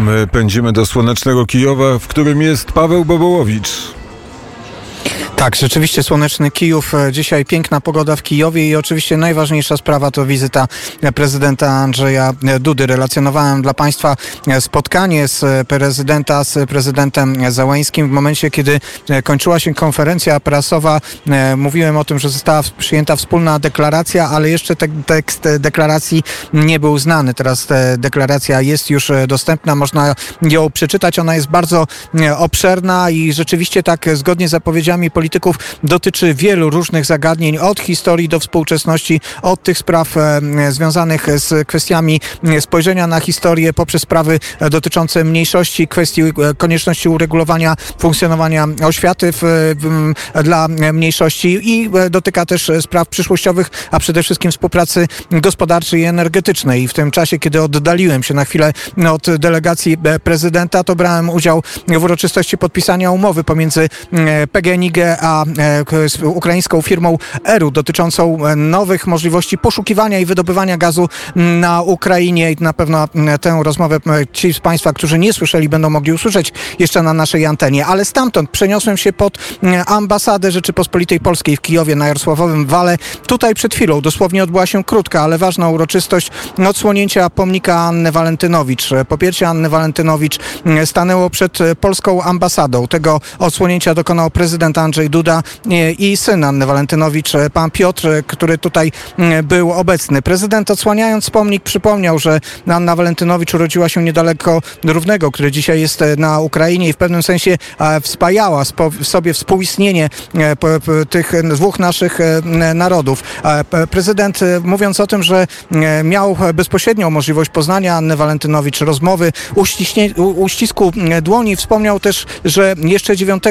My 0.00 0.26
pędzimy 0.26 0.72
do 0.72 0.86
słonecznego 0.86 1.46
Kijowa, 1.46 1.98
w 1.98 2.08
którym 2.08 2.42
jest 2.42 2.72
Paweł 2.72 3.04
Bobołowicz. 3.04 3.97
Tak, 5.38 5.56
rzeczywiście 5.56 6.02
słoneczny 6.02 6.50
Kijów. 6.50 6.94
E, 6.94 7.12
Dzisiaj 7.12 7.44
piękna 7.44 7.80
pogoda 7.80 8.16
w 8.16 8.22
Kijowie 8.22 8.68
i 8.68 8.76
oczywiście 8.76 9.16
najważniejsza 9.16 9.76
sprawa 9.76 10.10
to 10.10 10.26
wizyta 10.26 10.68
prezydenta 11.14 11.68
Andrzeja 11.68 12.32
Dudy. 12.60 12.86
Relacjonowałem 12.86 13.62
dla 13.62 13.74
Państwa 13.74 14.16
e, 14.48 14.60
spotkanie 14.60 15.28
z 15.28 15.68
prezydenta 15.68 16.44
z 16.44 16.68
prezydentem 16.68 17.52
Załańskim 17.52 18.08
w 18.08 18.10
momencie, 18.10 18.50
kiedy 18.50 18.80
e, 19.08 19.22
kończyła 19.22 19.58
się 19.60 19.74
konferencja 19.74 20.40
prasowa. 20.40 21.00
Mówiłem 21.56 21.96
o 21.96 22.04
tym, 22.04 22.18
że 22.18 22.28
została 22.28 22.62
przyjęta 22.78 23.16
wspólna 23.16 23.58
deklaracja, 23.58 24.28
ale 24.28 24.50
jeszcze 24.50 24.76
te, 24.76 24.88
tekst 24.88 25.48
deklaracji 25.58 26.22
nie 26.52 26.80
był 26.80 26.98
znany. 26.98 27.34
Teraz 27.34 27.68
deklaracja 27.98 28.60
jest 28.60 28.90
już 28.90 29.12
dostępna, 29.28 29.74
można 29.74 30.14
ją 30.42 30.70
przeczytać. 30.70 31.18
Ona 31.18 31.34
jest 31.34 31.48
bardzo 31.48 31.86
obszerna 32.36 33.10
i 33.10 33.32
rzeczywiście 33.32 33.82
tak 33.82 34.16
zgodnie 34.16 34.48
z 34.48 34.50
zapowiedziami 34.50 35.10
polityków 35.10 35.27
polityków 35.28 35.56
dotyczy 35.82 36.34
wielu 36.34 36.70
różnych 36.70 37.04
zagadnień, 37.04 37.58
od 37.58 37.80
historii 37.80 38.28
do 38.28 38.40
współczesności, 38.40 39.20
od 39.42 39.62
tych 39.62 39.78
spraw 39.78 40.16
e, 40.16 40.40
związanych 40.72 41.26
z 41.38 41.68
kwestiami 41.68 42.20
spojrzenia 42.60 43.06
na 43.06 43.20
historię 43.20 43.72
poprzez 43.72 44.02
sprawy 44.02 44.40
dotyczące 44.70 45.24
mniejszości, 45.24 45.88
kwestii 45.88 46.22
e, 46.22 46.32
konieczności 46.58 47.08
uregulowania 47.08 47.74
funkcjonowania 47.98 48.66
oświaty 48.84 49.32
w, 49.32 49.38
w, 49.42 50.42
dla 50.42 50.68
mniejszości 50.92 51.60
i 51.62 51.90
e, 51.96 52.10
dotyka 52.10 52.46
też 52.46 52.70
spraw 52.80 53.08
przyszłościowych, 53.08 53.70
a 53.90 53.98
przede 53.98 54.22
wszystkim 54.22 54.50
współpracy 54.50 55.06
gospodarczej 55.30 56.00
i 56.00 56.04
energetycznej. 56.04 56.82
I 56.82 56.88
w 56.88 56.94
tym 56.94 57.10
czasie, 57.10 57.38
kiedy 57.38 57.62
oddaliłem 57.62 58.22
się 58.22 58.34
na 58.34 58.44
chwilę 58.44 58.72
od 59.10 59.36
delegacji 59.36 59.96
prezydenta, 60.24 60.84
to 60.84 60.96
brałem 60.96 61.30
udział 61.30 61.62
w 61.88 62.04
uroczystości 62.04 62.58
podpisania 62.58 63.10
umowy 63.10 63.44
pomiędzy 63.44 63.88
PGNiG 64.52 64.96
a 65.20 65.44
z 66.08 66.22
ukraińską 66.22 66.82
firmą 66.82 67.18
Eru 67.44 67.70
dotyczącą 67.70 68.46
e, 68.46 68.56
nowych 68.56 69.06
możliwości 69.06 69.58
poszukiwania 69.58 70.18
i 70.18 70.26
wydobywania 70.26 70.76
gazu 70.76 71.08
na 71.36 71.82
Ukrainie. 71.82 72.52
I 72.52 72.56
na 72.60 72.72
pewno 72.72 73.08
tę 73.40 73.60
rozmowę 73.62 74.00
ci 74.32 74.54
z 74.54 74.60
Państwa, 74.60 74.92
którzy 74.92 75.18
nie 75.18 75.32
słyszeli, 75.32 75.68
będą 75.68 75.90
mogli 75.90 76.12
usłyszeć 76.12 76.52
jeszcze 76.78 77.02
na 77.02 77.12
naszej 77.12 77.46
antenie. 77.46 77.86
Ale 77.86 78.04
stamtąd 78.04 78.50
przeniosłem 78.50 78.96
się 78.96 79.12
pod 79.12 79.38
ambasadę 79.86 80.52
Rzeczypospolitej 80.52 81.20
Polskiej 81.20 81.56
w 81.56 81.60
Kijowie 81.60 81.96
na 81.96 82.06
Jarosławowym 82.06 82.66
Wale. 82.66 82.98
Tutaj 83.26 83.54
przed 83.54 83.74
chwilą 83.74 84.00
dosłownie 84.00 84.42
odbyła 84.42 84.66
się 84.66 84.84
krótka, 84.84 85.22
ale 85.22 85.38
ważna 85.38 85.68
uroczystość 85.68 86.30
odsłonięcia 86.68 87.30
pomnika 87.30 87.80
Anny 87.80 88.12
Walentynowicz. 88.12 88.90
Popięcie 89.08 89.48
Anny 89.48 89.68
Walentynowicz 89.68 90.38
stanęło 90.84 91.30
przed 91.30 91.58
polską 91.80 92.22
ambasadą. 92.22 92.86
Tego 92.86 93.20
odsłonięcia 93.38 93.94
dokonał 93.94 94.30
prezydent 94.30 94.78
Andrzej 94.78 95.07
Duda 95.08 95.42
i 95.98 96.16
syn 96.16 96.44
Anny 96.44 96.66
Walentynowicz, 96.66 97.34
e, 97.34 97.50
pan 97.50 97.70
Piotr, 97.70 98.08
e, 98.08 98.22
który 98.22 98.58
tutaj 98.58 98.92
był 99.42 99.72
obecny. 99.72 100.22
Prezydent 100.22 100.70
odsłaniając 100.70 101.30
pomnik 101.30 101.62
przypomniał, 101.62 102.18
że 102.18 102.40
Anna 102.68 102.96
Walentynowicz 102.96 103.54
urodziła 103.54 103.88
się 103.88 104.02
niedaleko 104.02 104.62
Równego, 104.84 105.30
który 105.30 105.50
dzisiaj 105.52 105.80
jest 105.80 106.02
e, 106.02 106.16
na 106.16 106.40
Ukrainie 106.40 106.88
i 106.88 106.92
w 106.92 106.96
pewnym 106.96 107.22
sensie 107.22 107.58
wspajała 108.02 108.62
sobie 109.02 109.34
współistnienie 109.34 110.10
tych 111.10 111.32
dwóch 111.44 111.78
naszych 111.78 112.18
narodów. 112.74 113.22
Prezydent 113.90 114.40
mówiąc 114.62 115.00
o 115.00 115.06
tym, 115.06 115.22
że 115.22 115.46
miał 116.04 116.36
bezpośrednią 116.54 117.10
możliwość 117.10 117.50
poznania 117.50 117.96
Anny 117.96 118.16
Walentynowicz, 118.16 118.80
rozmowy, 118.80 119.32
uścisku 120.36 120.92
dłoni, 121.22 121.56
wspomniał 121.56 122.00
też, 122.00 122.26
że 122.44 122.74
jeszcze 122.78 123.16
9 123.16 123.42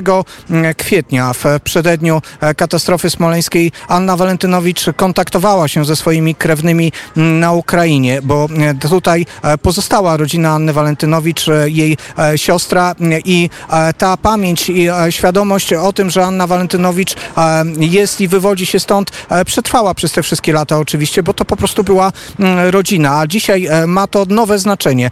kwietnia 0.77 1.33
w 1.33 1.43
przededniu 1.63 2.21
e, 2.41 2.55
katastrofy 2.55 3.09
smoleńskiej 3.09 3.71
Anna 3.87 4.17
Walentynowicz 4.17 4.85
kontaktowała 4.95 5.67
się 5.67 5.85
ze 5.85 5.95
swoimi 5.95 6.35
krewnymi 6.35 6.91
na 7.15 7.53
Ukrainie, 7.53 8.21
bo 8.21 8.47
e, 8.57 8.89
tutaj 8.89 9.25
e, 9.43 9.57
pozostała 9.57 10.17
rodzina 10.17 10.53
Anny 10.53 10.73
Walentynowicz, 10.73 11.45
jej 11.65 11.97
siostra 12.35 12.95
i 13.25 13.49
ta 13.97 14.17
pamięć 14.17 14.69
i 14.69 14.87
świadomość 15.09 15.73
o 15.73 15.93
tym, 15.93 16.09
że 16.09 16.25
Anna 16.25 16.47
Walentynowicz 16.47 17.15
jest 17.79 18.21
i 18.21 18.27
wywodzi 18.27 18.65
się 18.65 18.79
stąd, 18.79 19.11
przetrwała 19.45 19.93
przez 19.93 20.11
te 20.11 20.23
wszystkie 20.23 20.53
lata 20.53 20.77
oczywiście, 20.77 21.23
bo 21.23 21.33
to 21.33 21.45
po 21.45 21.55
prostu 21.55 21.83
była 21.83 22.11
rodzina, 22.69 23.19
a 23.19 23.27
dzisiaj 23.27 23.67
ma 23.87 24.07
to 24.07 24.25
nowe 24.29 24.59
znaczenie. 24.59 25.09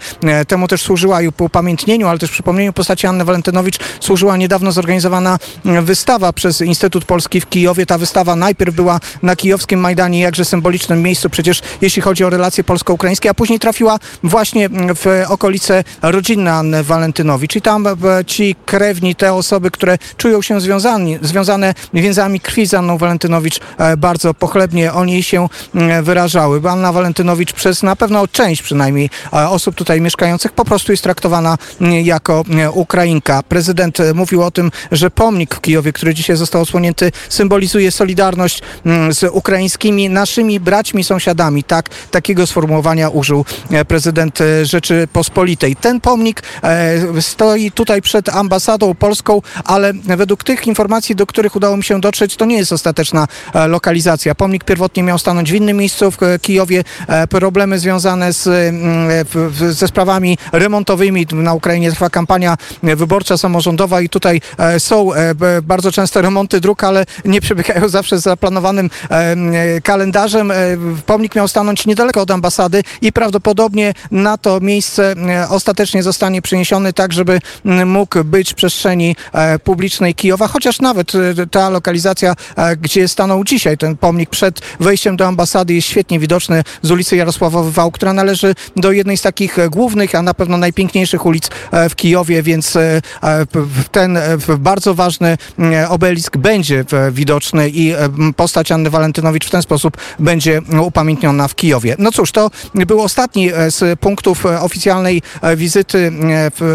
Temu 0.48 0.68
też 0.68 0.82
służyła 0.82 1.22
i 1.22 1.32
po 1.32 1.44
upamiętnieniu, 1.44 2.08
ale 2.08 2.20
też 2.20 2.32
przypomnieniu 2.32 2.74
postaci 2.74 3.08
Anny 3.08 3.26
Walentynowicz 3.26 3.80
służyła 4.00 4.38
niedawno 4.38 4.72
zorganizowana 4.72 5.38
wystawa 5.66 6.25
wystawa 6.26 6.34
przez 6.34 6.62
Instytut 6.62 7.06
Polski 7.06 7.42
w 7.42 7.50
Kijowie. 7.50 7.86
Ta 7.86 7.98
wystawa 7.98 8.36
najpierw 8.36 8.76
była 8.76 9.00
na 9.22 9.36
kijowskim 9.36 9.80
Majdanie, 9.80 10.20
jakże 10.20 10.46
symbolicznym 10.46 11.02
miejscu 11.02 11.30
przecież, 11.30 11.62
jeśli 11.82 12.02
chodzi 12.02 12.24
o 12.24 12.30
relacje 12.30 12.64
polsko-ukraińskie, 12.64 13.30
a 13.30 13.34
później 13.34 13.60
trafiła 13.60 14.00
właśnie 14.24 14.70
w 14.70 15.24
okolice 15.28 15.84
rodzinne 16.02 16.54
Anny 16.54 16.84
Walentynowicz. 16.84 17.56
I 17.56 17.62
tam 17.62 17.88
e, 17.88 17.94
ci 18.26 18.56
krewni, 18.66 19.16
te 19.16 19.34
osoby, 19.34 19.72
które 19.72 19.98
czują 20.18 20.42
się 20.42 20.62
związani, 20.62 21.18
związane 21.22 21.74
więzami 21.94 22.40
krwi 22.40 22.66
z 22.66 22.74
Anną 22.74 22.98
Walentynowicz, 22.98 23.60
e, 23.78 23.98
bardzo 23.98 24.34
pochlebnie 24.34 24.94
o 24.94 25.06
niej 25.06 25.24
się 25.24 25.48
wyrażały. 26.04 26.62
Anna 26.70 26.92
Walentynowicz 26.92 27.54
przez 27.54 27.84
na 27.84 27.96
pewno 27.96 28.28
część 28.28 28.62
przynajmniej 28.62 29.10
e, 29.34 29.50
osób 29.50 29.76
tutaj 29.76 30.02
mieszkających 30.02 30.52
po 30.52 30.66
prostu 30.66 30.92
jest 30.92 31.04
traktowana 31.04 31.58
jako 32.04 32.44
Ukrainka. 32.74 33.44
Prezydent 33.44 33.98
mówił 34.14 34.44
o 34.44 34.52
tym, 34.52 34.72
że 34.92 35.12
pomnik 35.12 35.56
w 35.56 35.62
Kijowie, 35.62 35.94
który 35.94 36.15
dzisiaj 36.16 36.36
został 36.36 36.62
osłonięty, 36.62 37.12
symbolizuje 37.30 37.92
solidarność 37.92 38.62
mm, 38.86 39.14
z 39.14 39.24
ukraińskimi 39.24 40.10
naszymi 40.10 40.60
braćmi, 40.60 41.04
sąsiadami. 41.04 41.64
Tak, 41.64 41.90
takiego 42.12 42.48
sformułowania 42.48 43.10
użył 43.10 43.46
e, 43.72 43.86
prezydent 43.86 44.42
e, 44.42 44.66
Rzeczypospolitej. 44.66 45.76
Ten 45.76 46.02
pomnik 46.02 46.44
e, 46.64 47.22
stoi 47.22 47.72
tutaj 47.72 48.02
przed 48.02 48.30
ambasadą 48.30 48.96
polską, 48.96 49.42
ale 49.66 49.94
według 49.94 50.44
tych 50.44 50.68
informacji, 50.68 51.16
do 51.16 51.26
których 51.26 51.56
udało 51.56 51.78
mi 51.78 51.84
się 51.84 52.02
dotrzeć, 52.02 52.36
to 52.36 52.46
nie 52.46 52.58
jest 52.58 52.72
ostateczna 52.72 53.28
lokalizacja. 53.68 54.36
Pomnik 54.36 54.64
pierwotnie 54.64 55.04
miał 55.04 55.20
stanąć 55.20 55.52
w 55.52 55.56
innym 55.56 55.78
miejscu 55.78 56.12
w 56.12 56.18
Kijowie. 56.42 56.84
Problemy 57.30 57.80
związane 57.80 58.34
z, 58.34 58.48
mm, 58.48 59.10
ze 59.74 59.88
sprawami 59.88 60.38
remontowymi. 60.52 61.28
Na 61.34 61.54
Ukrainie 61.54 61.92
trwa 61.92 62.10
kampania 62.10 62.58
wyborcza 62.84 63.38
samorządowa 63.38 64.02
i 64.02 64.10
tutaj 64.10 64.42
są 64.78 65.10
bardzo 65.64 65.92
często 65.96 66.22
remonty 66.22 66.60
dróg, 66.60 66.84
ale 66.84 67.06
nie 67.26 67.42
przebiegają 67.42 67.90
zawsze 67.90 68.20
z 68.20 68.24
zaplanowanym 68.24 68.90
kalendarzem. 69.84 70.52
E, 70.52 70.56
pomnik 71.06 71.36
miał 71.36 71.48
stanąć 71.48 71.86
niedaleko 71.86 72.22
od 72.22 72.32
ambasady 72.32 72.84
i 73.02 73.12
prawdopodobnie 73.12 73.94
na 74.12 74.38
to 74.38 74.60
miejsce 74.60 75.16
e, 75.30 75.50
ostatecznie 75.50 76.04
zostanie 76.04 76.42
przeniesiony 76.42 76.94
tak, 76.94 77.14
żeby 77.14 77.40
mógł 77.86 78.24
być 78.24 78.52
w 78.52 78.56
przestrzeni 78.56 79.16
e, 79.34 79.60
publicznej 79.60 80.16
Kijowa, 80.16 80.48
chociaż 80.48 80.80
nawet 80.80 81.12
ta 81.52 81.70
lokalizacja, 81.70 82.36
gdzie 82.82 83.08
stanął 83.08 83.44
dzisiaj 83.44 83.78
ten 83.78 83.98
pomnik 83.98 84.30
przed 84.30 84.62
wejściem 84.80 85.18
do 85.18 85.28
ambasady 85.28 85.74
jest 85.74 85.88
świetnie 85.88 86.20
widoczny 86.20 86.64
z 86.82 86.92
ulicy 86.92 87.16
Jarosławowy 87.16 87.72
Wał, 87.72 87.92
która 87.92 88.14
należy 88.14 88.56
do 88.76 88.92
jednej 88.92 89.18
z 89.18 89.22
takich 89.22 89.58
głównych, 89.70 90.16
a 90.16 90.22
na 90.22 90.34
pewno 90.34 90.58
najpiękniejszych 90.58 91.26
ulic 91.26 91.50
w 91.90 91.96
Kijowie, 91.96 92.44
więc 92.44 92.78
ten 93.92 94.20
bardzo 94.60 94.96
ważny 94.96 95.38
obelisk 95.90 96.38
będzie 96.38 96.86
e, 96.94 97.12
widoczny 97.12 97.70
i 97.70 97.92
e, 97.92 97.98
postać 98.36 98.72
Anny 98.72 98.90
Walentynowicz 98.90 99.46
w 99.46 99.50
ten 99.50 99.62
sposób 99.62 99.98
będzie 100.20 100.62
upamiętniona 100.82 101.48
w 101.48 101.56
Kijowie. 101.56 101.96
No 102.00 102.12
cóż, 102.12 102.32
to 102.32 102.52
był 102.76 103.02
ostatni 103.02 103.54
e, 103.54 103.72
z 103.72 104.00
punktów 104.00 104.46
oficjalnej 104.46 105.22
wizyty 105.56 106.12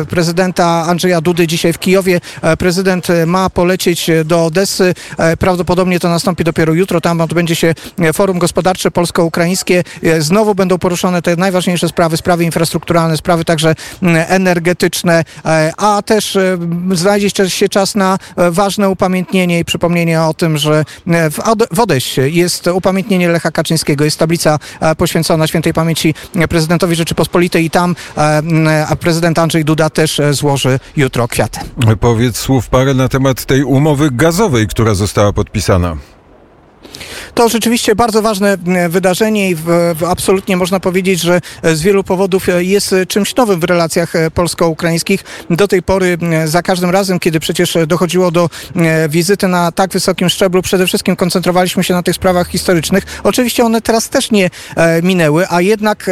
prezydenta 0.08 0.64
Andrzeja 0.66 1.20
Dudy 1.20 1.46
dzisiaj 1.46 1.72
w 1.72 1.78
Kijowie. 1.78 2.20
Prezydent 2.58 3.08
ma 3.26 3.50
polecieć 3.50 4.10
do 4.24 4.44
Odessy. 4.44 4.94
Prawdopodobnie 5.38 6.00
to 6.00 6.08
nastąpi 6.08 6.44
dopiero 6.44 6.72
jutro. 6.72 7.00
Tam 7.00 7.20
odbędzie 7.20 7.56
się 7.56 7.74
forum 8.14 8.38
gospodarcze 8.38 8.90
polsko-ukraińskie. 8.90 9.84
Znowu 10.18 10.54
będą 10.54 10.78
poruszone 10.78 11.22
te 11.22 11.36
najważniejsze 11.36 11.88
sprawy, 11.88 12.16
sprawy 12.16 12.44
infrastrukturalne, 12.44 13.16
sprawy 13.16 13.44
także 13.44 13.74
energetyczne, 14.28 15.24
a 15.76 16.02
też 16.02 16.38
znajdzie 16.92 17.30
się 17.48 17.68
czas 17.68 17.94
na 17.94 18.18
ważne 18.36 18.88
upamiętnienie 19.00 19.58
i 19.58 19.64
przypomnienie 19.64 20.22
o 20.22 20.34
tym, 20.34 20.58
że 20.58 20.84
e, 21.06 21.30
w, 21.30 21.38
w 21.72 21.80
Odessie 21.80 22.20
jest 22.20 22.66
upamiętnienie 22.66 23.28
Lecha 23.28 23.50
Kaczyńskiego, 23.50 24.04
jest 24.04 24.18
tablica 24.18 24.58
e, 24.80 24.94
poświęcona 24.94 25.46
świętej 25.46 25.72
pamięci 25.72 26.14
prezydentowi 26.48 26.94
Rzeczypospolitej 26.94 27.64
i 27.64 27.70
tam 27.70 27.96
e, 28.16 28.96
prezydent 29.00 29.38
Andrzej 29.38 29.64
Duda 29.64 29.90
też 29.90 30.20
złoży 30.30 30.80
jutro 30.96 31.28
kwiaty. 31.28 31.60
Powiedz 32.00 32.36
słów 32.36 32.68
parę 32.68 32.94
na 32.94 33.08
temat 33.08 33.44
tej 33.44 33.64
umowy 33.64 34.10
gazowej, 34.10 34.66
która 34.66 34.94
została 34.94 35.32
podpisana. 35.32 35.96
To 37.34 37.48
rzeczywiście 37.48 37.94
bardzo 37.94 38.22
ważne 38.22 38.58
wydarzenie 38.88 39.50
i 39.50 39.54
w, 39.54 39.64
w 39.98 40.04
absolutnie 40.04 40.56
można 40.56 40.80
powiedzieć, 40.80 41.20
że 41.20 41.40
z 41.62 41.82
wielu 41.82 42.04
powodów 42.04 42.46
jest 42.58 42.94
czymś 43.08 43.36
nowym 43.36 43.60
w 43.60 43.64
relacjach 43.64 44.12
polsko-ukraińskich. 44.34 45.24
Do 45.50 45.68
tej 45.68 45.82
pory 45.82 46.18
za 46.44 46.62
każdym 46.62 46.90
razem, 46.90 47.18
kiedy 47.18 47.40
przecież 47.40 47.78
dochodziło 47.86 48.30
do 48.30 48.50
wizyty 49.08 49.48
na 49.48 49.72
tak 49.72 49.90
wysokim 49.90 50.28
szczeblu, 50.28 50.62
przede 50.62 50.86
wszystkim 50.86 51.16
koncentrowaliśmy 51.16 51.84
się 51.84 51.94
na 51.94 52.02
tych 52.02 52.14
sprawach 52.14 52.48
historycznych. 52.48 53.04
Oczywiście 53.24 53.64
one 53.64 53.80
teraz 53.80 54.08
też 54.08 54.30
nie 54.30 54.50
minęły, 55.02 55.46
a 55.48 55.60
jednak 55.60 56.10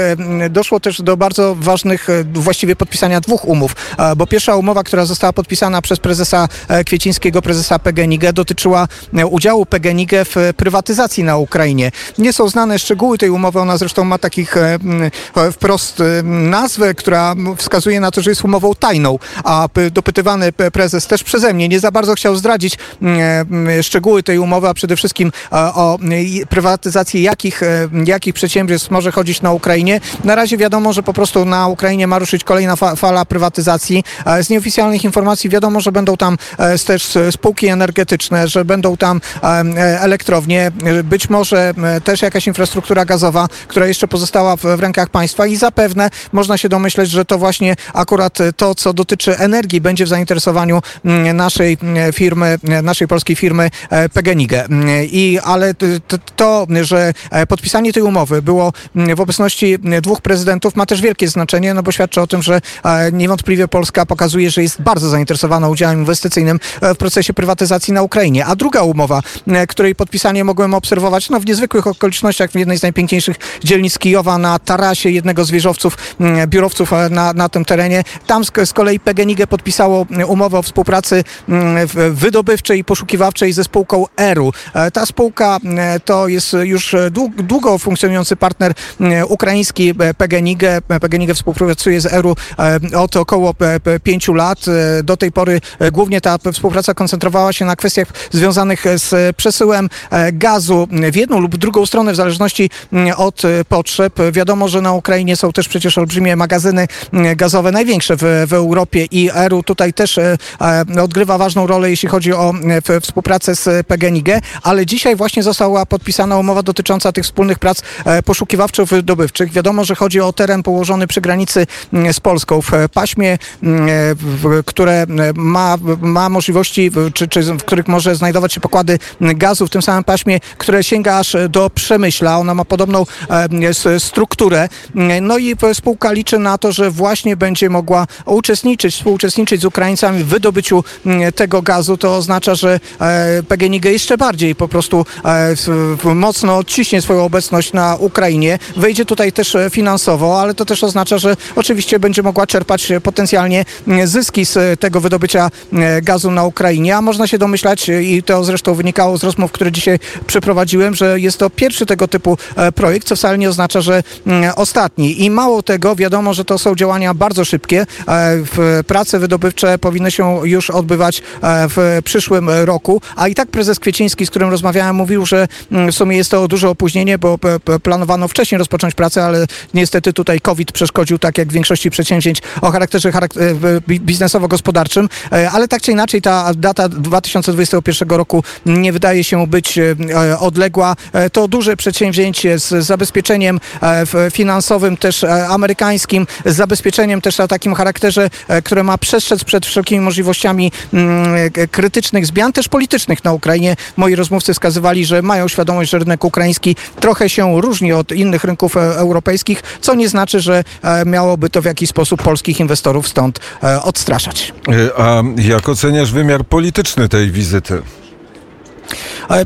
doszło 0.51 0.81
też 0.81 1.03
do 1.03 1.17
bardzo 1.17 1.55
ważnych, 1.55 2.09
właściwie 2.35 2.77
podpisania 2.77 3.21
dwóch 3.21 3.45
umów, 3.45 3.77
bo 4.17 4.27
pierwsza 4.27 4.57
umowa, 4.57 4.83
która 4.83 5.05
została 5.05 5.33
podpisana 5.33 5.83
przez 5.83 5.99
prezesa 5.99 6.49
Kwiecińskiego, 6.87 7.43
prezesa 7.43 7.79
PGNiG 7.79 8.33
dotyczyła 8.33 8.89
udziału 9.31 9.67
PGNiG 9.67 10.11
w 10.25 10.53
prywatyzacji 10.69 11.25
na 11.25 11.37
Ukrainie. 11.37 11.91
Nie 12.19 12.32
są 12.32 12.49
znane 12.49 12.79
szczegóły 12.79 13.19
tej 13.19 13.31
umowy, 13.31 13.61
ona 13.61 13.76
zresztą 13.76 14.05
ma 14.05 14.19
takich 14.19 14.56
e, 14.56 14.79
wprost 15.53 16.00
e, 16.00 16.23
nazwę, 16.23 16.94
która 16.94 17.35
wskazuje 17.56 18.00
na 18.00 18.11
to, 18.11 18.23
że 18.23 18.31
jest 18.31 18.44
umową 18.44 18.75
tajną, 18.75 19.19
a 19.44 19.69
dopytywany 19.91 20.53
prezes 20.53 21.06
też 21.06 21.25
przeze 21.25 21.55
mnie 21.55 21.69
nie 21.69 21.81
za 21.81 21.91
bardzo 21.91 22.15
chciał 22.15 22.37
zdradzić 22.37 22.79
szczegóły 23.82 24.23
tej 24.23 24.38
umowy, 24.38 24.69
a 24.69 24.75
przede 24.75 24.97
wszystkim 24.97 25.32
e, 25.53 25.56
o 25.56 25.99
prywatyzacji 26.49 27.23
jakich, 27.23 27.61
jakich 28.05 28.35
przedsiębiorstw 28.35 28.91
może 28.91 29.12
chodzić 29.12 29.43
na 29.43 29.53
Ukrainie. 29.53 30.00
Na 30.25 30.35
razie 30.35 30.56
wiadomo, 30.56 30.93
że 30.93 31.03
po 31.03 31.12
prostu 31.12 31.44
na 31.44 31.69
Ukrainie 31.69 32.06
ma 32.06 32.19
ruszyć 32.19 32.44
kolejna 32.44 32.76
fala 32.76 33.25
prywatyzacji. 33.25 34.05
Z 34.43 34.50
nieoficjalnych 34.50 35.05
informacji 35.05 35.50
wiadomo, 35.50 35.81
że 35.81 35.93
będą 35.93 36.17
tam 36.17 36.38
też 36.87 37.19
spółki 37.31 37.67
energetyczne, 37.67 38.49
że 38.49 38.64
będą 38.64 38.97
tam 38.97 39.21
elektrownie, 40.00 40.58
być 41.05 41.31
może 41.31 41.75
też 42.05 42.23
jakaś 42.23 42.47
infrastruktura 42.47 43.05
gazowa, 43.05 43.49
która 43.69 43.87
jeszcze 43.87 44.09
pozostała 44.09 44.57
w, 44.57 44.63
w 44.63 44.81
rękach 44.81 45.09
państwa 45.09 45.47
i 45.47 45.57
zapewne 45.57 46.11
można 46.33 46.59
się 46.59 46.69
domyśleć, 46.69 47.11
że 47.11 47.25
to 47.25 47.39
właśnie 47.39 47.77
akurat 47.95 48.39
to, 48.57 48.75
co 48.75 48.93
dotyczy 48.93 49.39
energii, 49.39 49.81
będzie 49.81 50.05
w 50.05 50.09
zainteresowaniu 50.09 50.81
naszej 51.35 51.79
firmy, 52.13 52.59
naszej 52.83 53.09
polskiej 53.09 53.37
firmy 53.37 53.71
e, 53.91 54.09
PGNiG. 54.09 54.53
I, 55.03 55.39
ale 55.45 55.75
to, 56.37 56.67
że 56.83 57.13
e, 57.31 57.47
podpisanie 57.47 57.93
tej 57.93 58.03
umowy 58.03 58.43
było 58.43 58.73
w 58.95 59.21
obecności 59.21 59.79
dwóch 60.03 60.21
prezydentów 60.21 60.77
ma 60.77 60.87
też 60.87 61.01
wielkie 61.01 61.29
znaczenie, 61.29 61.75
no 61.75 61.83
bo 61.83 61.93
świadczy 61.93 62.21
o 62.21 62.27
tym, 62.27 62.43
że 62.43 62.61
e, 62.85 63.13
niewątpliwie 63.13 63.69
Polska 63.69 64.07
pokazuje, 64.07 64.51
że 64.51 64.63
jest 64.63 64.83
bardzo 64.83 65.09
zainteresowana 65.09 65.69
udziałem 65.69 65.99
inwestycyjnym 65.99 66.61
w 66.83 66.97
procesie 66.97 67.35
prywatyzacji 67.35 67.95
na 67.95 68.03
Ukrainie. 68.03 68.47
A 68.47 68.57
druga 68.57 68.83
umowa, 68.83 69.21
której 69.69 69.95
podpisanie 69.95 70.45
mogłem 70.49 70.75
obserwować 70.75 71.31
no, 71.31 71.41
w 71.41 71.47
niezwykłych 71.47 71.87
okolicznościach 71.87 72.50
w 72.50 72.55
jednej 72.55 72.79
z 72.79 72.83
najpiękniejszych 72.83 73.37
dzielnic 73.65 73.99
Kijowa 73.99 74.39
na 74.39 74.59
tarasie 74.59 75.11
jednego 75.11 75.45
z 75.45 75.50
wieżowców, 75.50 75.97
mm, 76.21 76.50
biurowców 76.50 76.93
e, 76.93 77.09
na, 77.11 77.33
na 77.33 77.49
tym 77.49 77.65
terenie. 77.65 78.05
Tam 78.27 78.45
z, 78.45 78.50
z 78.65 78.73
kolei 78.73 79.00
PGNiG 79.00 79.47
podpisało 79.47 80.06
mm, 80.11 80.29
umowę 80.29 80.59
o 80.59 80.62
współpracy 80.62 81.25
mm, 81.49 81.89
wydobywczej 82.12 82.79
i 82.79 82.85
poszukiwawczej 82.85 83.53
ze 83.53 83.65
spółką 83.65 84.05
ERU. 84.17 84.53
E, 84.75 84.91
ta 84.91 85.06
spółka 85.06 85.59
to 86.05 86.29
jest 86.29 86.56
już 86.62 86.97
długo 87.43 87.79
funkcjonujący 87.79 88.37
partner 88.37 88.73
ukraiński 89.29 89.95
PGNiG. 90.19 90.62
PGNiG 91.00 91.35
współpracuje 91.35 92.00
z 92.00 92.06
ERU 92.06 92.37
od 92.97 93.17
około 93.17 93.55
pięciu 94.03 94.35
lat. 94.35 94.59
Do 95.05 95.17
tej 95.17 95.33
pory 95.33 95.61
głównie 95.93 96.21
ta 96.21 96.39
współpraca 96.53 96.95
koncentrowała 96.95 97.53
się 97.53 97.65
na 97.65 97.77
kwestiach 97.77 98.09
związanych 98.31 98.85
z 98.97 99.37
przesyłem 99.37 99.89
gazu 100.38 100.88
w 101.12 101.17
jedną 101.17 101.40
lub 101.40 101.56
drugą 101.56 101.87
stronę, 101.87 102.12
w 102.12 102.17
zależności 102.17 102.70
mm, 102.93 103.14
od 103.17 103.44
e, 103.44 103.64
potrzeb. 103.64 104.14
Wiadomo, 104.32 104.69
że 104.69 104.81
na 104.81 104.93
Ukrainie 104.93 105.37
są 105.37 105.52
też 105.52 105.69
przecież 105.69 105.99
olbrzymie 105.99 106.37
magazyny 106.37 106.87
mm, 107.12 107.37
gazowe, 107.37 107.73
największe 107.73 108.17
w, 108.17 108.23
w 108.46 108.52
Europie 108.52 109.06
i 109.11 109.31
ERU 109.35 109.62
tutaj 109.62 109.93
też 109.93 110.19
e, 110.19 110.37
e, 110.61 111.02
odgrywa 111.02 111.38
ważną 111.38 111.67
rolę, 111.67 111.90
jeśli 111.90 112.08
chodzi 112.08 112.32
o 112.32 112.52
współpracę 113.00 113.55
z 113.55 113.87
PGNiG, 113.87 114.29
ale 114.62 114.87
dzisiaj 114.87 115.17
właśnie 115.17 115.43
została 115.43 115.87
podpisana 115.87 116.37
umowa 116.37 116.62
dotycząca 116.62 117.12
tych 117.12 117.25
wspólnych 117.25 117.58
prac 117.58 117.82
poszukiwawczo-wydobywczych. 118.25 119.50
Wiadomo, 119.50 119.85
że 119.85 119.94
chodzi 119.94 120.20
o 120.20 120.32
teren 120.32 120.62
położony 120.62 121.06
przy 121.06 121.20
granicy 121.20 121.67
mm, 121.93 122.12
z 122.12 122.20
Polską, 122.20 122.62
w 122.62 122.70
paśmie, 122.93 123.38
które 124.67 125.06
ma, 125.35 125.76
ma 126.00 126.29
możliwości, 126.29 126.90
czy, 127.14 127.29
czy 127.29 127.43
w 127.43 127.64
których 127.64 127.88
może 127.88 128.17
znajdować 128.17 128.52
się 128.52 128.61
pokłady 128.61 128.99
gazu, 129.20 129.67
w 129.67 129.70
tym 129.70 129.82
samym 129.82 130.05
paśmie, 130.05 130.28
które 130.59 130.85
sięga 130.85 131.19
aż 131.19 131.37
do 131.49 131.71
Przemyśla. 131.71 132.39
Ona 132.39 132.55
ma 132.55 132.65
podobną 132.65 133.07
e, 133.31 134.01
strukturę. 134.01 134.69
No 135.23 135.39
i 135.39 135.57
spółka 135.73 136.13
liczy 136.13 136.39
na 136.39 136.59
to, 136.59 136.73
że 136.73 136.91
właśnie 136.91 137.37
będzie 137.37 137.71
mogła 137.71 138.07
uczestniczyć, 138.25 138.95
współuczestniczyć 138.95 139.61
z 139.61 139.65
Ukraińcami 139.65 140.25
w 140.25 140.27
wydobyciu 140.27 140.85
tego 141.35 141.63
gazu. 141.63 141.97
To 141.97 142.17
oznacza, 142.17 142.55
że 142.55 142.81
e, 143.01 143.43
PGNiG 143.43 143.85
jeszcze 143.85 144.19
bardziej 144.19 144.55
po 144.55 144.69
prostu 144.69 145.07
e, 145.25 146.15
mocno 146.15 146.57
odciśnie 146.57 147.03
swoją 147.03 147.25
obecność 147.25 147.73
na 147.73 147.97
Ukrainie. 147.97 148.59
Wejdzie 148.77 149.05
tutaj 149.05 149.33
też 149.33 149.57
finansowo, 149.71 150.41
ale 150.41 150.55
to 150.55 150.65
też 150.65 150.85
oznacza, 150.85 151.19
że 151.19 151.37
oczywiście 151.57 151.99
będzie 151.99 152.23
mogła 152.23 152.47
czerpać 152.47 152.93
potencjalnie 153.03 153.65
zyski 154.05 154.47
z 154.47 154.81
tego 154.81 155.01
wydobycia 155.01 155.51
gazu 156.03 156.31
na 156.31 156.45
Ukrainie, 156.45 156.97
a 156.97 157.03
można 157.03 157.27
się 157.27 157.39
domyślać 157.39 157.91
i 158.03 158.23
to 158.23 158.45
zresztą 158.45 158.75
wynikało 158.75 159.19
z 159.19 159.25
rozmów, 159.25 159.53
które 159.53 159.73
dzisiaj 159.73 159.99
przeprowadziłem, 160.26 160.94
że 160.94 161.20
jest 161.20 161.38
to 161.38 161.50
pierwszy 161.50 161.87
tego 161.87 162.09
typu 162.09 162.38
e, 162.56 162.73
projekt, 162.73 163.06
co 163.06 163.17
wcale 163.17 163.38
nie 163.38 163.49
oznacza, 163.49 163.81
że 163.81 164.03
mm, 164.26 164.53
ostatni. 164.56 165.25
I 165.25 165.31
mało 165.31 165.62
tego, 165.62 165.97
wiadomo, 165.97 166.35
że 166.35 166.44
to 166.44 166.59
są 166.59 166.75
działania 166.75 167.15
bardzo 167.15 167.44
szybkie. 167.44 167.87
E, 168.09 168.85
prace 168.87 169.19
wydobywcze 169.19 169.79
powinny 169.79 170.11
się 170.11 170.41
już 170.44 170.70
odbywać 170.70 171.19
e, 171.19 171.23
w 171.43 172.00
przyszłym 172.05 172.50
roku, 172.50 173.03
a 173.17 173.29
i 173.29 173.35
tak 173.35 173.49
prezes 173.49 173.79
Kwieciński, 173.79 174.26
z 174.26 174.31
którym 174.31 174.50
rozmawiałem, 174.50 174.97
mówił, 174.97 175.26
że 175.26 175.49
mm, 175.73 175.93
w 175.93 175.94
sumie 175.94 176.17
jest 176.17 176.31
to 176.31 176.49
duże 176.49 176.69
opóźnienie, 176.69 177.19
bo 177.19 177.38
planowano 177.82 178.29
wcześniej 178.29 178.59
rozpocząć 178.59 178.94
pracę, 178.94 179.25
ale 179.25 179.47
niestety 179.75 180.12
tutaj 180.12 180.41
COVID 180.41 180.73
przeszkodził, 180.73 181.19
tak 181.19 181.38
jak 181.38 181.49
w 181.49 181.53
większości 181.53 181.91
przedsięwzięć 181.91 182.43
o 182.61 182.71
charakterze 182.71 183.12
biznesowo-gospodarczym, 183.88 185.09
ale 185.53 185.69
tak 185.69 185.82
czy 185.82 185.93
inaczej 185.93 186.23
ta 186.23 186.55
data 186.55 186.88
2021 186.88 188.09
roku 188.09 188.44
nie 188.67 188.93
wydaje 188.93 189.25
się 189.25 189.47
być 189.47 189.79
odległa. 190.39 190.97
E, 191.13 191.31
to 191.31 191.49
duże 191.49 191.77
przedsięwzięcie 191.77 192.59
z 192.59 192.87
zabezpieczeniem 192.87 193.61
e, 193.83 194.31
finansowym 194.31 194.97
też 194.97 195.25
e, 195.25 195.49
amerykańskim, 195.49 196.27
z 196.45 196.57
zabezpieczeniem 196.57 197.21
też 197.21 197.41
o 197.41 197.49
takim 197.49 197.75
charakterze, 197.75 198.31
które 198.65 198.83
ma 198.83 198.99
przestrzec 198.99 199.45
przed 199.45 199.67
wszelkimi 199.67 200.01
możliwościami 200.01 200.73
mm, 200.93 201.50
krytycznych 201.71 202.27
zmian, 202.27 202.53
też 202.53 202.69
politycznych 202.69 203.25
na 203.25 203.33
Ukrainie. 203.33 203.77
Moi 203.97 204.15
rozmówcy 204.15 204.53
wskazywali, 204.55 205.07
że 205.07 205.23
mają 205.23 205.49
świadomość, 205.49 205.91
że 205.91 205.99
rynek 205.99 206.25
ukraiński 206.25 206.77
trochę 207.00 207.29
się 207.29 207.61
różni 207.61 207.93
od 207.93 208.12
innych 208.12 208.45
rynków 208.45 208.77
europejskich, 208.77 209.62
co 209.81 209.95
nie 209.95 210.09
znaczy, 210.09 210.41
że 210.41 210.65
miałoby 211.07 211.50
to 211.50 211.62
w 211.62 211.65
jakiś 211.65 211.91
sposób 211.91 212.23
polskich 212.23 212.61
inwestorów 212.61 213.09
stąd 213.09 213.41
odstraszać. 213.83 214.53
A 214.99 215.23
jak 215.37 215.69
oceniasz 215.69 216.12
wymiar 216.12 216.45
polityczny 216.45 217.09
tej 217.09 217.31
wizyty? 217.31 217.83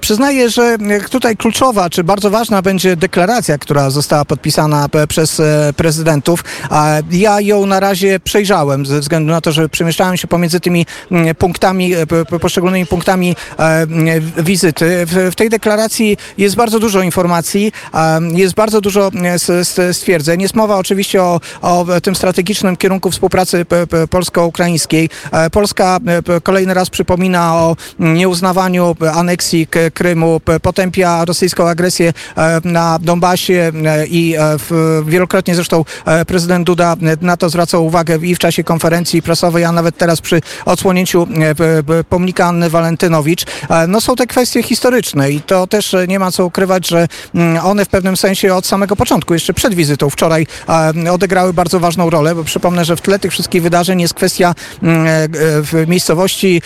Przyznaję, 0.00 0.50
że 0.50 0.76
tutaj 1.10 1.36
kluczowa, 1.36 1.90
czy 1.90 2.04
bardzo 2.04 2.30
ważna 2.30 2.62
będzie 2.62 2.96
deklaracja, 2.96 3.58
która 3.58 3.90
została 3.90 4.24
podpisana 4.24 4.88
przez 5.08 5.40
e, 5.40 5.72
prezydentów. 5.76 6.44
Ja 7.10 7.40
ją 7.40 7.66
na 7.66 7.80
razie 7.80 8.20
przejrzałem 8.20 8.86
ze 8.86 9.00
względu 9.00 9.30
na 9.32 9.40
to, 9.40 9.52
że 9.52 9.68
przemieszczałem 9.68 10.16
się 10.16 10.28
pomiędzy 10.28 10.60
tymi 10.60 10.86
punktami, 11.38 11.94
e, 11.94 12.06
poszczególnymi 12.40 12.86
punktami 12.86 13.36
e, 13.58 13.86
wizyty. 14.42 15.06
W 15.06 15.34
tej 15.36 15.50
deklaracji 15.50 16.16
jest 16.38 16.56
bardzo 16.56 16.78
dużo 16.78 17.02
informacji, 17.02 17.72
jest 18.34 18.54
bardzo 18.54 18.80
dużo 18.80 19.10
stwierdzeń. 19.92 20.42
Jest 20.42 20.54
mowa 20.54 20.76
oczywiście 20.76 21.22
o, 21.22 21.40
o 21.62 21.86
tym 22.02 22.14
strategicznym 22.14 22.76
kierunku 22.76 23.10
współpracy 23.10 23.66
polsko-ukraińskiej. 24.10 25.10
Polska 25.52 25.98
kolejny 26.42 26.74
raz 26.74 26.90
przypomina 26.90 27.54
o 27.54 27.76
nieuznawaniu 27.98 28.96
aneksji 29.14 29.31
Krymu, 29.94 30.40
potępia 30.62 31.24
rosyjską 31.24 31.68
agresję 31.68 32.12
e, 32.36 32.60
na 32.64 32.98
Donbasie 32.98 33.72
e, 33.84 34.06
i 34.06 34.36
e, 34.36 34.56
wielokrotnie 35.06 35.54
zresztą 35.54 35.84
prezydent 36.26 36.66
Duda 36.66 36.96
na 37.20 37.36
to 37.36 37.48
zwracał 37.48 37.86
uwagę 37.86 38.18
i 38.22 38.34
w 38.34 38.38
czasie 38.38 38.64
konferencji 38.64 39.22
prasowej, 39.22 39.64
a 39.64 39.72
nawet 39.72 39.96
teraz 39.96 40.20
przy 40.20 40.40
odsłonięciu 40.64 41.26
pomnika 42.08 42.46
Anny 42.46 42.70
Walentynowicz. 42.70 43.44
No 43.88 44.00
są 44.00 44.16
te 44.16 44.26
kwestie 44.26 44.62
historyczne 44.62 45.30
i 45.30 45.40
to 45.40 45.66
też 45.66 45.96
nie 46.08 46.18
ma 46.18 46.30
co 46.30 46.46
ukrywać, 46.46 46.88
że 46.88 47.08
mm, 47.34 47.64
one 47.64 47.84
w 47.84 47.88
pewnym 47.88 48.16
sensie 48.16 48.54
od 48.54 48.66
samego 48.66 48.96
początku, 48.96 49.34
jeszcze 49.34 49.54
przed 49.54 49.74
wizytą 49.74 50.10
wczoraj 50.10 50.46
odegrały 51.10 51.52
bardzo 51.52 51.80
ważną 51.80 52.10
rolę, 52.10 52.34
bo 52.34 52.44
przypomnę, 52.44 52.84
że 52.84 52.96
w 52.96 53.00
tle 53.00 53.18
tych 53.18 53.32
wszystkich 53.32 53.62
wydarzeń 53.62 54.00
jest 54.00 54.14
kwestia 54.14 54.54
mm, 54.82 55.06
w 55.62 55.84
miejscowości 55.88 56.62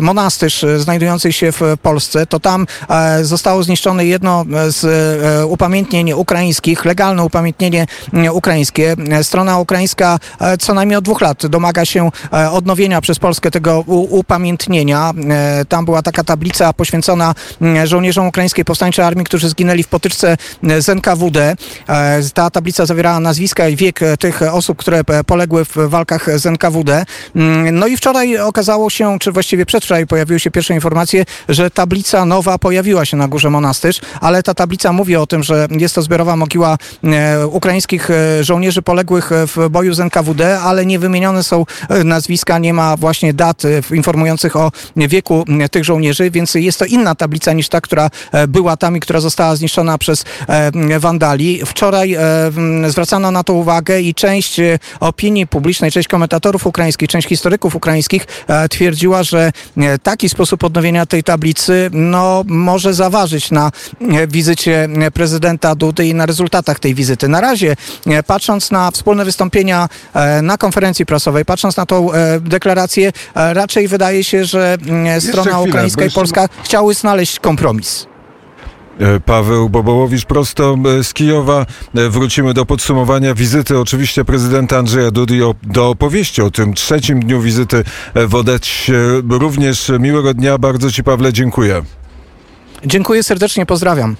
Monastyż 0.00 0.64
znajdującej 0.78 1.32
się 1.32 1.52
w 1.52 1.60
Polsce 1.82 1.93
Polsce, 1.94 2.26
to 2.26 2.40
tam 2.40 2.66
e, 2.90 3.24
zostało 3.24 3.62
zniszczone 3.62 4.06
jedno 4.06 4.44
z 4.68 4.84
e, 4.84 5.46
upamiętnień 5.46 6.12
ukraińskich, 6.12 6.84
legalne 6.84 7.24
upamiętnienie 7.24 7.86
e, 8.14 8.32
ukraińskie. 8.32 8.96
E, 9.10 9.24
Strona 9.24 9.58
ukraińska 9.58 10.18
e, 10.40 10.58
co 10.58 10.74
najmniej 10.74 10.96
od 10.96 11.04
dwóch 11.04 11.20
lat 11.20 11.46
domaga 11.46 11.84
się 11.84 12.10
e, 12.32 12.50
odnowienia 12.50 13.00
przez 13.00 13.18
Polskę 13.18 13.50
tego 13.50 13.84
upamiętnienia. 14.10 15.12
E, 15.30 15.64
Tam 15.64 15.84
była 15.84 16.02
taka 16.02 16.24
tablica 16.24 16.72
poświęcona 16.72 17.34
mm, 17.60 17.86
żołnierzom 17.86 18.26
ukraińskiej 18.26 18.64
powstańczej 18.64 19.04
armii, 19.04 19.24
którzy 19.24 19.48
zginęli 19.48 19.82
w 19.82 19.88
potyczce 19.88 20.36
e, 20.68 20.82
z 20.82 20.88
NKWD. 20.88 21.56
E, 21.88 22.20
Ta 22.34 22.50
tablica 22.50 22.86
zawierała 22.86 23.20
nazwiska 23.20 23.68
i 23.68 23.76
wiek 23.76 24.02
e, 24.02 24.16
tych 24.16 24.42
osób, 24.42 24.78
które 24.78 24.98
e, 25.08 25.24
poległy 25.24 25.64
w 25.64 25.76
walkach 25.76 26.40
z 26.40 26.46
NKWD. 26.46 27.04
Mm, 27.36 27.78
No 27.78 27.86
i 27.86 27.96
wczoraj 27.96 28.38
okazało 28.38 28.90
się, 28.90 29.18
czy 29.18 29.32
właściwie 29.32 29.66
przedwczoraj 29.66 30.06
pojawiły 30.06 30.40
się 30.40 30.50
pierwsze 30.50 30.74
informacje, 30.74 31.24
że 31.48 31.70
tablica 31.84 32.24
nowa 32.24 32.58
pojawiła 32.58 33.04
się 33.04 33.16
na 33.16 33.28
Górze 33.28 33.50
Monastyr, 33.50 33.94
ale 34.20 34.42
ta 34.42 34.54
tablica 34.54 34.92
mówi 34.92 35.16
o 35.16 35.26
tym, 35.26 35.42
że 35.42 35.68
jest 35.70 35.94
to 35.94 36.02
zbiorowa 36.02 36.36
mogiła 36.36 36.78
e, 37.04 37.46
ukraińskich 37.46 38.10
e, 38.10 38.44
żołnierzy 38.44 38.82
poległych 38.82 39.32
e, 39.32 39.46
w 39.46 39.68
boju 39.70 39.94
z 39.94 40.00
NKWD, 40.00 40.60
ale 40.60 40.86
nie 40.86 40.98
wymienione 40.98 41.42
są 41.42 41.64
nazwiska, 42.04 42.58
nie 42.58 42.74
ma 42.74 42.96
właśnie 42.96 43.34
dat 43.34 43.62
informujących 43.92 44.56
o 44.56 44.72
wieku 44.96 45.44
tych 45.70 45.84
żołnierzy, 45.84 46.30
więc 46.30 46.54
jest 46.54 46.78
to 46.78 46.84
inna 46.84 47.14
tablica 47.14 47.52
niż 47.52 47.68
ta, 47.68 47.80
która 47.80 48.10
była 48.48 48.76
tam 48.76 48.96
i 48.96 49.00
która 49.00 49.20
została 49.20 49.56
zniszczona 49.56 49.98
przez 49.98 50.24
wandali. 50.98 51.60
Wczoraj 51.66 52.16
zwracano 52.88 53.30
na 53.30 53.44
to 53.44 53.52
uwagę 53.52 54.00
i 54.00 54.14
część 54.14 54.60
opinii 55.00 55.46
publicznej, 55.46 55.90
część 55.90 56.08
komentatorów 56.08 56.66
ukraińskich, 56.66 57.08
część 57.08 57.28
historyków 57.28 57.76
ukraińskich 57.76 58.26
twierdziła, 58.70 59.22
że 59.22 59.52
taki 60.02 60.28
sposób 60.28 60.64
odnowienia 60.64 61.06
tej 61.06 61.22
tablicy 61.22 61.73
no, 61.92 62.44
może 62.46 62.94
zaważyć 62.94 63.50
na 63.50 63.70
e, 64.00 64.26
wizycie 64.26 64.88
e, 65.02 65.10
prezydenta 65.10 65.74
Dudy 65.74 66.06
i 66.06 66.14
na 66.14 66.26
rezultatach 66.26 66.78
tej 66.78 66.94
wizyty. 66.94 67.28
Na 67.28 67.40
razie, 67.40 67.76
e, 68.06 68.22
patrząc 68.22 68.70
na 68.70 68.90
wspólne 68.90 69.24
wystąpienia 69.24 69.88
na 70.42 70.58
konferencji 70.58 71.06
prasowej, 71.06 71.44
patrząc 71.44 71.76
na 71.76 71.86
tą 71.86 72.08
deklarację, 72.40 73.12
raczej 73.34 73.88
wydaje 73.88 74.24
się, 74.24 74.44
że 74.44 74.76
strona 75.20 75.42
chwilę, 75.42 75.60
ukraińska 75.60 76.04
i 76.04 76.10
polska 76.10 76.48
chciały 76.64 76.94
znaleźć 76.94 77.40
kompromis. 77.40 78.06
E, 79.00 79.20
Paweł 79.20 79.68
Bobołowicz 79.68 80.24
prosto 80.24 80.76
e, 80.98 81.04
z 81.04 81.14
Kijowa. 81.14 81.66
E, 81.94 82.08
Wrócimy 82.08 82.54
do 82.54 82.66
podsumowania 82.66 83.34
wizyty 83.34 83.78
oczywiście 83.78 84.24
prezydenta 84.24 84.78
Andrzeja 84.78 85.10
Dudy 85.10 85.38
do 85.62 85.88
opowieści 85.88 86.42
o 86.42 86.50
tym 86.50 86.74
trzecim 86.74 87.20
dniu 87.20 87.40
wizyty 87.40 87.84
w 88.14 88.34
Odecie. 88.34 88.92
Również 89.30 89.92
miłego 90.00 90.34
dnia. 90.34 90.58
Bardzo 90.58 90.90
Ci 90.90 91.04
Pawle 91.04 91.32
dziękuję. 91.32 91.82
Dziękuję 92.86 93.22
serdecznie, 93.22 93.66
pozdrawiam. 93.66 94.12